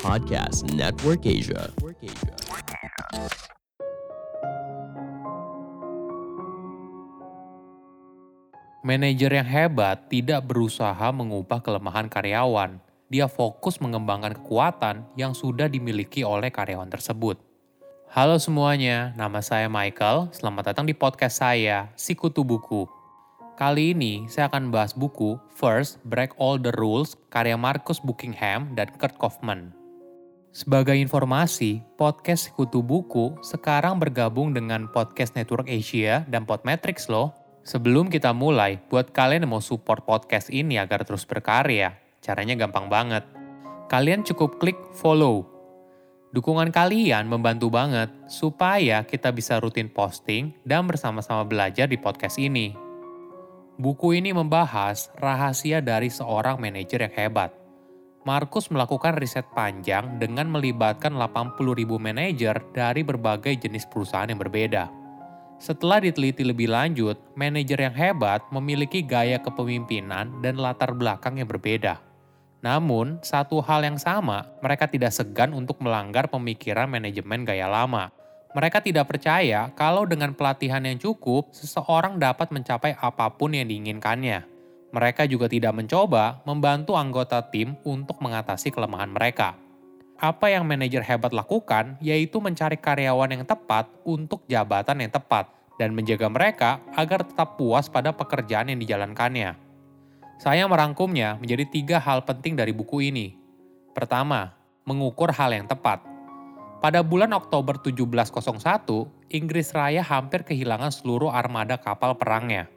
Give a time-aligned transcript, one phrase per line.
[0.00, 1.68] Podcast Network Asia.
[8.80, 12.80] Manajer yang hebat tidak berusaha mengubah kelemahan karyawan.
[13.12, 17.36] Dia fokus mengembangkan kekuatan yang sudah dimiliki oleh karyawan tersebut.
[18.16, 20.32] Halo semuanya, nama saya Michael.
[20.32, 23.03] Selamat datang di podcast saya, Sikutu Buku.
[23.54, 28.90] Kali ini saya akan bahas buku First Break All the Rules karya Marcus Buckingham dan
[28.98, 29.70] Kurt Kaufman.
[30.50, 37.30] Sebagai informasi, podcast Sikutu Buku sekarang bergabung dengan Podcast Network Asia dan Podmetrics loh.
[37.62, 41.94] Sebelum kita mulai, buat kalian yang mau support podcast ini agar terus berkarya,
[42.26, 43.22] caranya gampang banget.
[43.86, 45.46] Kalian cukup klik follow.
[46.34, 52.83] Dukungan kalian membantu banget supaya kita bisa rutin posting dan bersama-sama belajar di podcast ini.
[53.74, 57.50] Buku ini membahas rahasia dari seorang manajer yang hebat.
[58.22, 64.86] Markus melakukan riset panjang dengan melibatkan 80.000 manajer dari berbagai jenis perusahaan yang berbeda.
[65.58, 71.98] Setelah diteliti lebih lanjut, manajer yang hebat memiliki gaya kepemimpinan dan latar belakang yang berbeda.
[72.62, 78.14] Namun, satu hal yang sama, mereka tidak segan untuk melanggar pemikiran manajemen gaya lama.
[78.54, 84.46] Mereka tidak percaya kalau dengan pelatihan yang cukup, seseorang dapat mencapai apa pun yang diinginkannya.
[84.94, 89.58] Mereka juga tidak mencoba membantu anggota tim untuk mengatasi kelemahan mereka
[90.24, 95.90] apa yang manajer hebat lakukan yaitu mencari karyawan yang tepat untuk jabatan yang tepat dan
[95.90, 99.58] menjaga mereka agar tetap puas pada pekerjaan yang dijalankannya.
[100.38, 103.34] Saya merangkumnya menjadi tiga hal penting dari buku ini.
[103.94, 104.54] Pertama,
[104.86, 106.13] mengukur hal yang tepat.
[106.84, 108.44] Pada bulan Oktober 1701,
[109.32, 112.68] Inggris Raya hampir kehilangan seluruh armada kapal perangnya.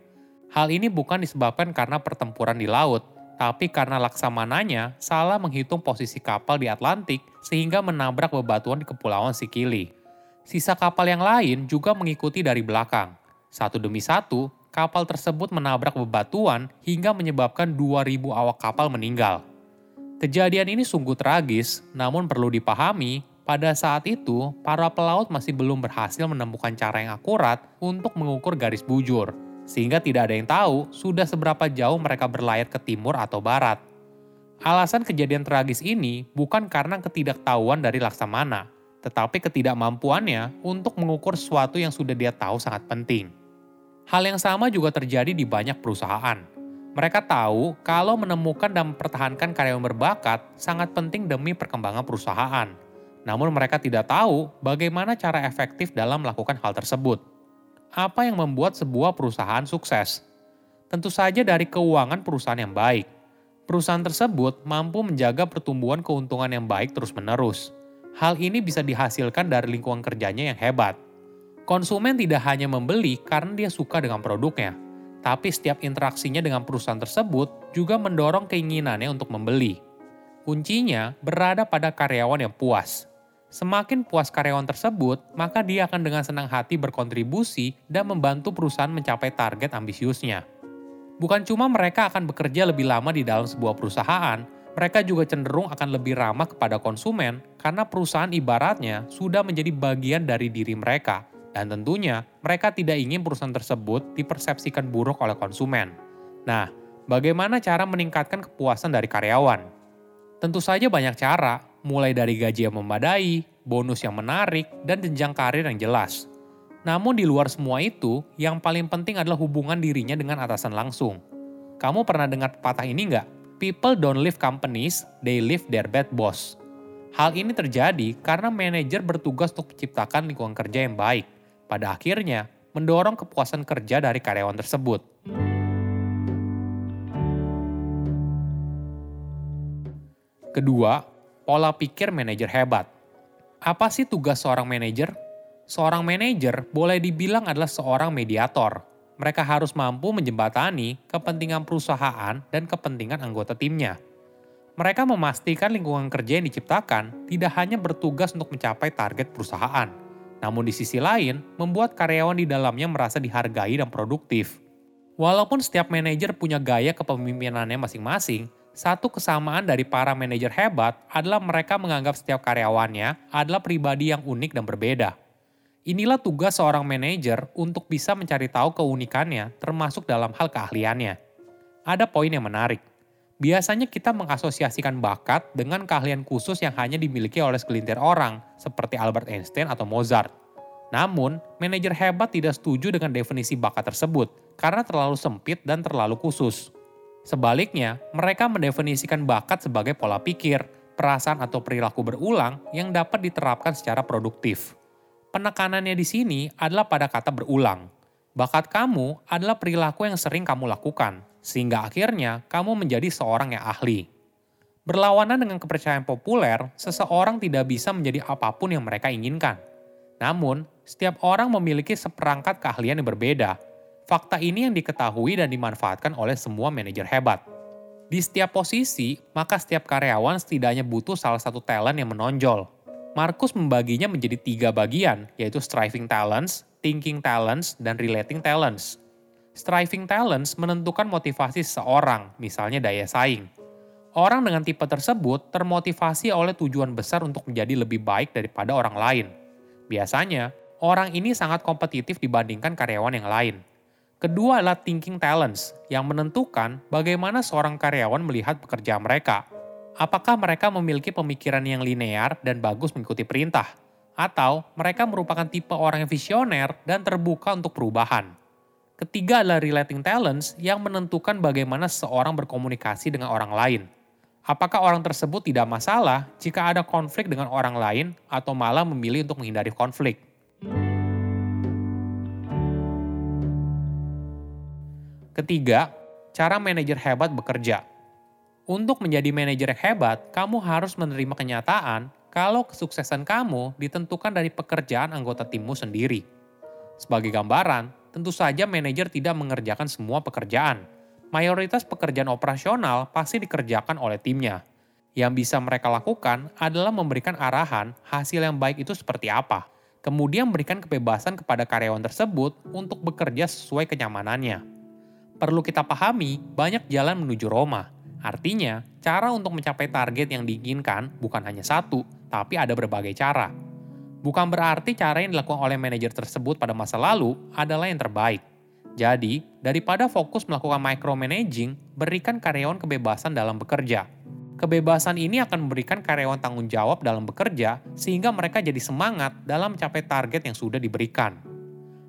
[0.47, 3.03] Hal ini bukan disebabkan karena pertempuran di laut,
[3.35, 9.91] tapi karena laksamananya salah menghitung posisi kapal di Atlantik sehingga menabrak bebatuan di Kepulauan Sikili.
[10.47, 13.11] Sisa kapal yang lain juga mengikuti dari belakang.
[13.51, 19.43] Satu demi satu, kapal tersebut menabrak bebatuan hingga menyebabkan 2.000 awak kapal meninggal.
[20.23, 26.27] Kejadian ini sungguh tragis, namun perlu dipahami, pada saat itu para pelaut masih belum berhasil
[26.27, 29.31] menemukan cara yang akurat untuk mengukur garis bujur
[29.67, 33.79] sehingga tidak ada yang tahu sudah seberapa jauh mereka berlayar ke timur atau barat.
[34.63, 38.71] Alasan kejadian tragis ini bukan karena ketidaktahuan dari Laksamana,
[39.03, 43.29] tetapi ketidakmampuannya untuk mengukur sesuatu yang sudah dia tahu sangat penting.
[44.07, 46.39] Hal yang sama juga terjadi di banyak perusahaan.
[46.95, 52.86] Mereka tahu kalau menemukan dan mempertahankan karyawan berbakat sangat penting demi perkembangan perusahaan.
[53.27, 57.19] Namun mereka tidak tahu bagaimana cara efektif dalam melakukan hal tersebut
[57.97, 60.21] apa yang membuat sebuah perusahaan sukses?
[60.85, 63.07] Tentu saja dari keuangan perusahaan yang baik.
[63.67, 67.75] Perusahaan tersebut mampu menjaga pertumbuhan keuntungan yang baik terus-menerus.
[68.15, 70.95] Hal ini bisa dihasilkan dari lingkungan kerjanya yang hebat.
[71.67, 74.71] Konsumen tidak hanya membeli karena dia suka dengan produknya,
[75.19, 79.83] tapi setiap interaksinya dengan perusahaan tersebut juga mendorong keinginannya untuk membeli.
[80.47, 83.03] Kuncinya berada pada karyawan yang puas,
[83.47, 89.31] Semakin puas karyawan tersebut, maka dia akan dengan senang hati berkontribusi dan membantu perusahaan mencapai
[89.31, 90.43] target ambisiusnya.
[91.17, 94.43] Bukan cuma mereka akan bekerja lebih lama di dalam sebuah perusahaan,
[94.77, 100.53] mereka juga cenderung akan lebih ramah kepada konsumen karena perusahaan ibaratnya sudah menjadi bagian dari
[100.53, 101.25] diri mereka.
[101.55, 105.89] Dan tentunya, mereka tidak ingin perusahaan tersebut dipersepsikan buruk oleh konsumen.
[106.45, 106.69] Nah,
[107.09, 109.65] bagaimana cara meningkatkan kepuasan dari karyawan?
[110.37, 115.63] Tentu saja banyak cara, mulai dari gaji yang memadai, bonus yang menarik, dan jenjang karir
[115.63, 116.27] yang jelas.
[116.83, 121.23] Namun di luar semua itu, yang paling penting adalah hubungan dirinya dengan atasan langsung.
[121.79, 123.27] Kamu pernah dengar patah ini nggak?
[123.57, 126.59] People don't leave companies, they leave their bad boss.
[127.17, 131.25] Hal ini terjadi karena manajer bertugas untuk menciptakan lingkungan kerja yang baik.
[131.65, 132.45] Pada akhirnya,
[132.77, 135.01] mendorong kepuasan kerja dari karyawan tersebut.
[140.53, 141.16] Kedua,
[141.47, 142.91] pola pikir manajer hebat.
[143.63, 145.15] Apa sih tugas seorang manajer?
[145.63, 148.83] Seorang manajer boleh dibilang adalah seorang mediator.
[149.15, 153.95] Mereka harus mampu menjembatani kepentingan perusahaan dan kepentingan anggota timnya.
[154.75, 159.89] Mereka memastikan lingkungan kerja yang diciptakan tidak hanya bertugas untuk mencapai target perusahaan,
[160.43, 164.61] namun di sisi lain membuat karyawan di dalamnya merasa dihargai dan produktif.
[165.17, 168.45] Walaupun setiap manajer punya gaya kepemimpinannya masing-masing,
[168.77, 174.53] satu kesamaan dari para manajer hebat adalah mereka menganggap setiap karyawannya adalah pribadi yang unik
[174.53, 175.09] dan berbeda.
[175.81, 181.17] Inilah tugas seorang manajer untuk bisa mencari tahu keunikannya termasuk dalam hal keahliannya.
[181.89, 182.77] Ada poin yang menarik.
[183.41, 189.25] Biasanya kita mengasosiasikan bakat dengan keahlian khusus yang hanya dimiliki oleh segelintir orang, seperti Albert
[189.25, 190.29] Einstein atau Mozart.
[190.93, 196.76] Namun, manajer hebat tidak setuju dengan definisi bakat tersebut karena terlalu sempit dan terlalu khusus.
[197.27, 200.63] Sebaliknya, mereka mendefinisikan bakat sebagai pola pikir,
[200.95, 204.79] perasaan atau perilaku berulang yang dapat diterapkan secara produktif.
[205.35, 207.91] Penekanannya di sini adalah pada kata berulang.
[208.31, 214.07] Bakat kamu adalah perilaku yang sering kamu lakukan, sehingga akhirnya kamu menjadi seorang yang ahli.
[214.87, 219.59] Berlawanan dengan kepercayaan populer, seseorang tidak bisa menjadi apa pun yang mereka inginkan.
[220.23, 223.59] Namun, setiap orang memiliki seperangkat keahlian yang berbeda.
[224.07, 227.43] Fakta ini yang diketahui dan dimanfaatkan oleh semua manajer hebat.
[228.07, 232.71] Di setiap posisi, maka setiap karyawan setidaknya butuh salah satu talent yang menonjol.
[233.19, 238.95] Markus membaginya menjadi tiga bagian, yaitu striving talents, thinking talents, dan relating talents.
[239.59, 243.51] Striving talents menentukan motivasi seseorang, misalnya daya saing.
[244.15, 249.27] Orang dengan tipe tersebut termotivasi oleh tujuan besar untuk menjadi lebih baik daripada orang lain.
[249.91, 253.55] Biasanya, orang ini sangat kompetitif dibandingkan karyawan yang lain.
[254.17, 259.45] Kedua adalah thinking talents, yang menentukan bagaimana seorang karyawan melihat pekerjaan mereka.
[259.93, 263.77] Apakah mereka memiliki pemikiran yang linear dan bagus mengikuti perintah,
[264.17, 268.33] atau mereka merupakan tipe orang yang visioner dan terbuka untuk perubahan.
[268.97, 273.81] Ketiga adalah relating talents yang menentukan bagaimana seseorang berkomunikasi dengan orang lain.
[274.41, 279.45] Apakah orang tersebut tidak masalah jika ada konflik dengan orang lain atau malah memilih untuk
[279.45, 280.26] menghindari konflik?
[285.37, 285.93] Ketiga,
[286.33, 287.85] cara manajer hebat bekerja.
[288.65, 295.13] Untuk menjadi manajer yang hebat, kamu harus menerima kenyataan kalau kesuksesan kamu ditentukan dari pekerjaan
[295.13, 296.25] anggota timmu sendiri.
[296.97, 300.89] Sebagai gambaran, tentu saja manajer tidak mengerjakan semua pekerjaan.
[301.29, 304.65] Mayoritas pekerjaan operasional pasti dikerjakan oleh timnya.
[305.13, 309.69] Yang bisa mereka lakukan adalah memberikan arahan hasil yang baik itu seperti apa,
[310.01, 314.76] kemudian berikan kebebasan kepada karyawan tersebut untuk bekerja sesuai kenyamanannya.
[315.37, 317.93] Perlu kita pahami, banyak jalan menuju Roma.
[318.25, 322.01] Artinya, cara untuk mencapai target yang diinginkan bukan hanya satu,
[322.33, 323.53] tapi ada berbagai cara.
[324.25, 328.41] Bukan berarti cara yang dilakukan oleh manajer tersebut pada masa lalu adalah yang terbaik.
[328.97, 334.09] Jadi, daripada fokus melakukan micromanaging, berikan karyawan kebebasan dalam bekerja.
[334.57, 340.01] Kebebasan ini akan memberikan karyawan tanggung jawab dalam bekerja sehingga mereka jadi semangat dalam mencapai
[340.01, 341.37] target yang sudah diberikan.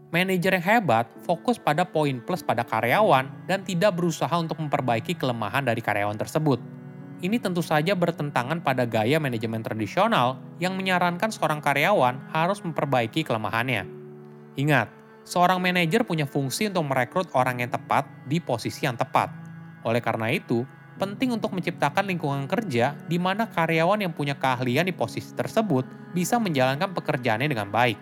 [0.09, 5.61] Manajer yang hebat fokus pada poin plus pada karyawan dan tidak berusaha untuk memperbaiki kelemahan
[5.69, 6.79] dari karyawan tersebut
[7.19, 13.83] ini tentu saja bertentangan pada gaya manajemen tradisional yang menyarankan seorang karyawan harus memperbaiki kelemahannya.
[14.55, 14.87] Ingat,
[15.27, 19.35] seorang manajer punya fungsi untuk merekrut orang yang tepat di posisi yang tepat.
[19.83, 20.63] Oleh karena itu,
[20.99, 26.39] penting untuk menciptakan lingkungan kerja di mana karyawan yang punya keahlian di posisi tersebut bisa
[26.39, 27.99] menjalankan pekerjaannya dengan baik.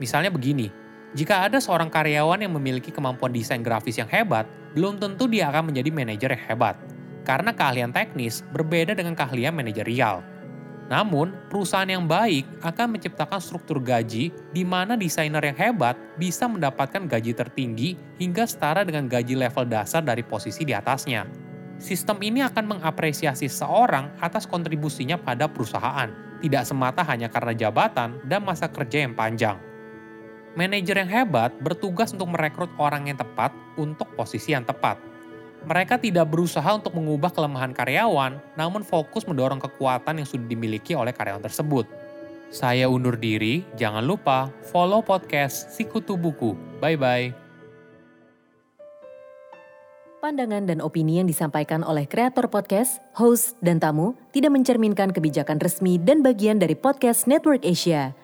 [0.00, 0.72] Misalnya begini,
[1.14, 5.70] jika ada seorang karyawan yang memiliki kemampuan desain grafis yang hebat, belum tentu dia akan
[5.70, 6.74] menjadi manajer yang hebat
[7.22, 10.26] karena keahlian teknis berbeda dengan keahlian manajerial.
[10.84, 17.08] Namun, perusahaan yang baik akan menciptakan struktur gaji di mana desainer yang hebat bisa mendapatkan
[17.08, 21.24] gaji tertinggi hingga setara dengan gaji level dasar dari posisi di atasnya.
[21.80, 26.12] Sistem ini akan mengapresiasi seorang atas kontribusinya pada perusahaan,
[26.44, 29.56] tidak semata hanya karena jabatan dan masa kerja yang panjang.
[30.54, 34.96] Manajer yang hebat bertugas untuk merekrut orang yang tepat untuk posisi yang tepat
[35.64, 41.10] mereka tidak berusaha untuk mengubah kelemahan karyawan, namun fokus mendorong kekuatan yang sudah dimiliki oleh
[41.10, 41.88] karyawan tersebut.
[42.52, 46.54] Saya undur diri, jangan lupa follow podcast Sikutu Buku.
[46.78, 47.42] Bye-bye.
[50.22, 56.00] Pandangan dan opini yang disampaikan oleh kreator podcast, host, dan tamu tidak mencerminkan kebijakan resmi
[56.00, 58.23] dan bagian dari podcast Network Asia.